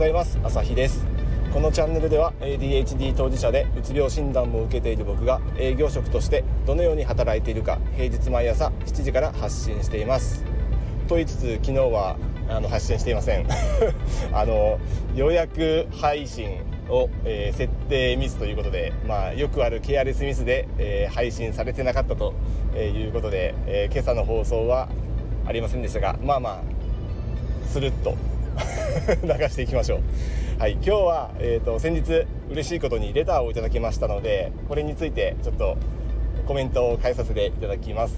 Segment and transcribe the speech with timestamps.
[0.00, 0.38] ざいます。
[0.42, 1.04] 朝日です。
[1.52, 10.42] このチャンネルでは ADHD 当事者でうつ病診断も受けている僕が営業職としてどのように働いているか平日毎朝7時から発信しています。
[11.06, 12.16] と言いつつ昨日は
[12.48, 13.46] あの発信していません。
[14.32, 14.78] あの
[15.14, 22.32] 予約配信を、えー、設定ミスということで、まあ、よくあるケアレスミスで、えー、配信されてなかったと
[22.74, 24.88] いうことで、えー、今朝の放送は
[25.44, 26.62] ありませんでしたがまあまあ
[27.68, 28.16] スルッと
[29.22, 30.00] 流していきましょう。
[30.60, 35.78] はい、今日は、えーと、先日嬉しいことにレターをいただきましたのでこれについてちょっと
[36.46, 38.14] コメントを返させていただきます。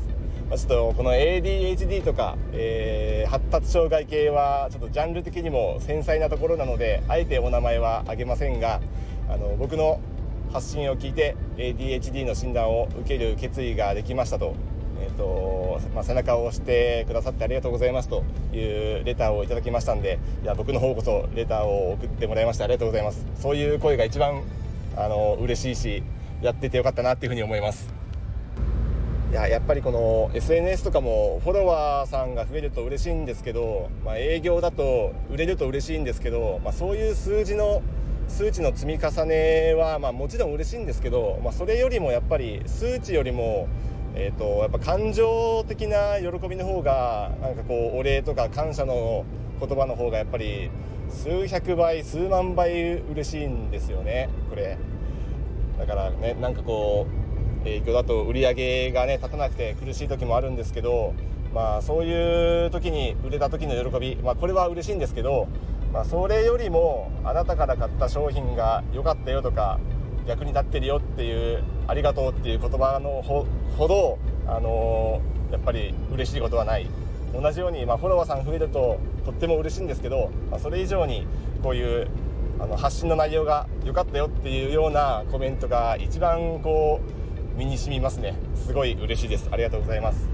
[0.49, 8.81] まあ、ちょっとこの ADHD とか、えー、発達障害系はちょっとジャンル的にも繊細なところなのであえてお名前は挙げませんが
[9.29, 10.01] あの僕の
[10.53, 14.55] 発信を聞いて ADHD の診断を受ける決意ができましたと
[15.03, 23.27] えーとまあ、背中を押してくださってありがとうございますというレターをいただきましたんでいや僕の方こそレターを送ってもらいましてありがとうございます。
[23.35, 24.43] そういう声が一番
[24.97, 26.03] あの嬉しいし
[26.41, 27.93] やっててよかったなっていうふうに思います。
[29.33, 37.83] いややっぱりこの SNS とかもフォロワーさんが増えると嬉しいんですけど、まあ、営業だと売れると嬉しいんですけど、まあ、そういう数字の
[38.29, 43.69] 数値の積み重ねはまあもちろん嬉しいんですけど、まあ、それよりもやっぱり数値よりも
[44.15, 49.25] えーと、やっぱ感情的な喜びの方がなんかこうお礼とか感謝の
[49.59, 50.71] 言葉の方がやっぱり
[51.09, 54.77] 数百倍数万倍嬉しいんですよねこれ。
[55.79, 61.15] だからねなんかこう影響だと売り上げがね立たなくて苦しい時もあるんですけど
[61.55, 65.49] まあそういう時に売れた時の喜びまあこれは嬉しいんですけど
[65.93, 69.79] まあそれよりもあなたから買った商品が良かったよとか
[70.27, 73.47] 役に立ってるよっていうありがとうっていう言葉のほ
[73.89, 76.87] ど、あのー、やっぱり嬉しいことはない。
[77.33, 81.27] 同じように、まあ、フォロワーさん増えるととっても嬉しいんですけど、まあ、それ以上に
[81.63, 82.09] こういう
[82.61, 87.01] あの発信の内容が良かったよっていうようなコメントが一番こ
[87.55, 88.37] う身に染みますね。
[88.55, 89.49] すごい嬉しいです。
[89.51, 90.29] ありがとうございます。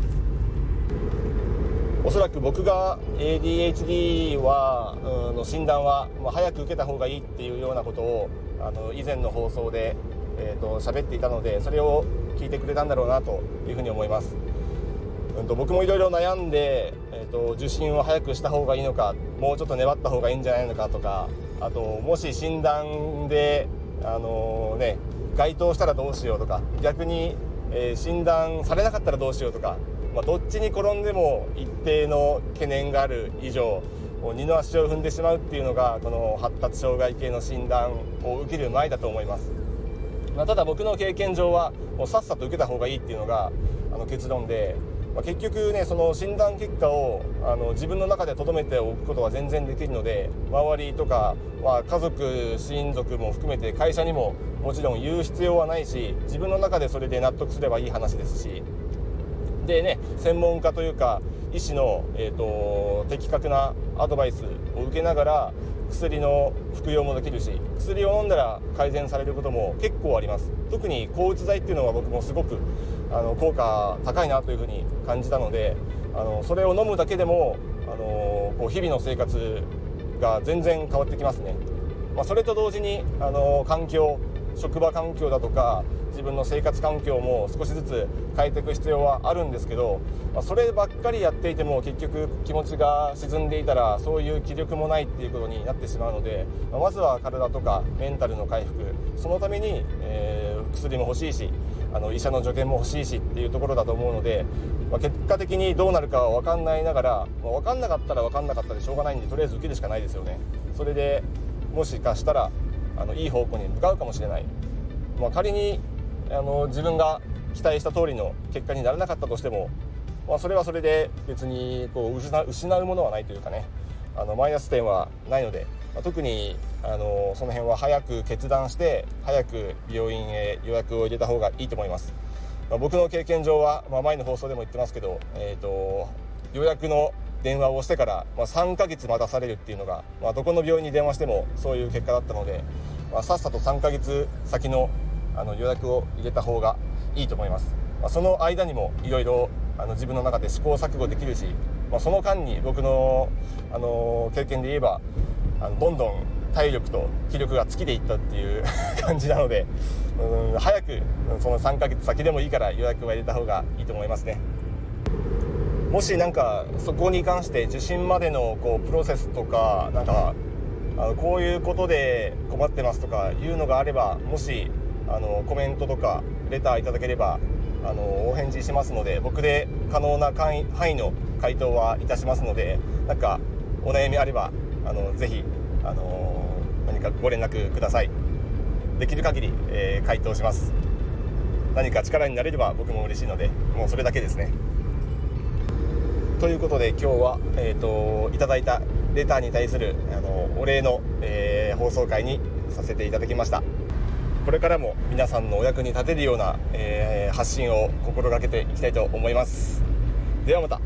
[2.04, 4.96] おそらく僕が ADHD は
[5.34, 9.96] の診断は、まあ、早く受けた方がいいっていうようなことをあの以前の放送で、
[10.38, 12.04] えーと、喋っていたのでそれを
[12.38, 14.36] 聞いてくれたんだろうなというふうに思います、
[15.38, 21.28] うんと、僕もいろいろ悩んで、えーと、受診を早くした方がいいのかもうちょっと粘った方がいいんじゃないのかとか
[21.60, 23.66] あともし診断で
[24.04, 24.98] あのー、ね
[25.36, 27.36] 該当したらどうしようとか逆に、
[27.72, 29.76] えー、診断されなかったらどうしようとか、
[30.14, 33.82] まあ、どっちに転んでも一定の懸念がある以上
[34.34, 37.92] 二の足を踏んでしまうっていうのがこの発達障害系の診断
[38.24, 39.50] を受ける前だと思います、
[40.36, 43.52] まあ、ただ僕の経験上はもうさっさと受けた方がいいっていうのが
[43.92, 44.76] あの結論で、
[45.14, 58.62] まあ、結局ねその診断結果をあの自分の中で留めておくことは全然できるので周りとか、まあ、家族親族も含めて会社にももちろん言う必要はないし自分の中でそれで納得すればいい話ですし
[59.68, 61.20] でね専門家というか
[61.52, 64.44] 医師の、えーと、的確なアドバイス
[64.76, 65.52] を受けながら
[65.90, 70.50] 薬の服用もできるし薬を飲んだら改善されることも結構あります。
[70.70, 72.58] 特に抗うつ剤っていうのは僕もすごく
[73.10, 75.76] あの効果高いなというふうに感じたので
[76.14, 77.96] あのそれを飲むだけでもあの
[78.58, 79.62] こう日々の生活
[80.20, 81.54] が全然変わってきますね、
[82.14, 84.18] まあ、それと同時にあの環境
[84.58, 90.00] 職場環境だとか自分の生活環境も少しずつ変えていく必要はあるんですけど、
[90.34, 101.50] まあ、そればっかりやっていても結局気持ちが沈んでいたらそういう気力もないっていうことになってしまうので、まあ、まずは体とかメンタルの回復そのために、えー、薬も欲しいし
[101.92, 104.44] あの医者の助言も欲しいしっていうところだと思うので、
[104.90, 110.38] まあ、結果的にどうなるかは分かんないながら、まあ、分かんなかったら分かんなかったでしょうがないんでとりあえず受けるしかないですよね。
[110.74, 111.22] それで
[111.74, 112.50] もしかしたら
[112.98, 114.44] あのいい方向に向かうかもしれない、
[115.20, 115.80] まあ、仮に
[116.30, 117.20] あの自分が
[117.54, 119.70] 期待した通りの結果にならなかったとしても、
[120.26, 123.64] まあ、それはそれで別にこう失失うものはないというかね。
[124.18, 132.12] あのマイナス点はないので、まあ、特にあのその辺は早く決断して早く病院へ予約を入れた方がいいと思います、
[132.68, 136.08] まあ、僕の経験上は、まあ、前の放送でも言ってますけど、えーと、
[136.52, 137.12] 予約の
[137.42, 142.64] 電話をしてから、まあ、3ヶ月待たされるっていうのが、まあ、どこの病院に電話してもそういう結果だったので、
[143.12, 144.90] まあ、さっさと3ヶ月先の
[145.36, 146.76] あの予約を入れた方が
[147.14, 149.50] いいと思います、まあ、その間にもいろいろ
[149.90, 151.46] 自分の中で試行錯誤できるし、
[151.92, 153.28] まあ、その間に僕の
[153.72, 155.00] あの経験で言えば
[155.60, 156.24] あのどんどん
[156.54, 158.64] 体力と気力が尽きていったっていう
[159.00, 159.66] 感じなので
[160.18, 161.02] うん早く
[161.38, 164.38] その3ヶ月先でもいいから予約は入れた方がいいと思いますね。
[165.90, 170.34] もしなんかそこに関して受診までのこうプロセスとかなんか
[170.98, 174.70] あのこういうことで困ってますとかいうのがあればもし
[175.08, 177.40] あのコメントとかレターいただければ
[177.84, 183.40] あのお返事しますので僕で可能な範囲の回答はいたしますのでなんか
[183.84, 184.50] お悩みあれば
[184.84, 185.42] あのぜひ
[185.84, 188.10] あの何かご連絡ください。
[188.98, 190.72] できる限り、えー、回答します。
[191.74, 194.50] 何か力になれれば僕も嬉しいのでもうそれだけですね。
[196.38, 198.80] ということで今日は、えーと、いただいた
[199.12, 202.38] レターに対するあのお礼の、えー、放送回に
[202.70, 203.64] させていただきました。
[204.44, 209.82] これからも皆さんのお役に立てるような、えー、発信を心がけていきたいと思います。
[210.46, 210.80] ではまた。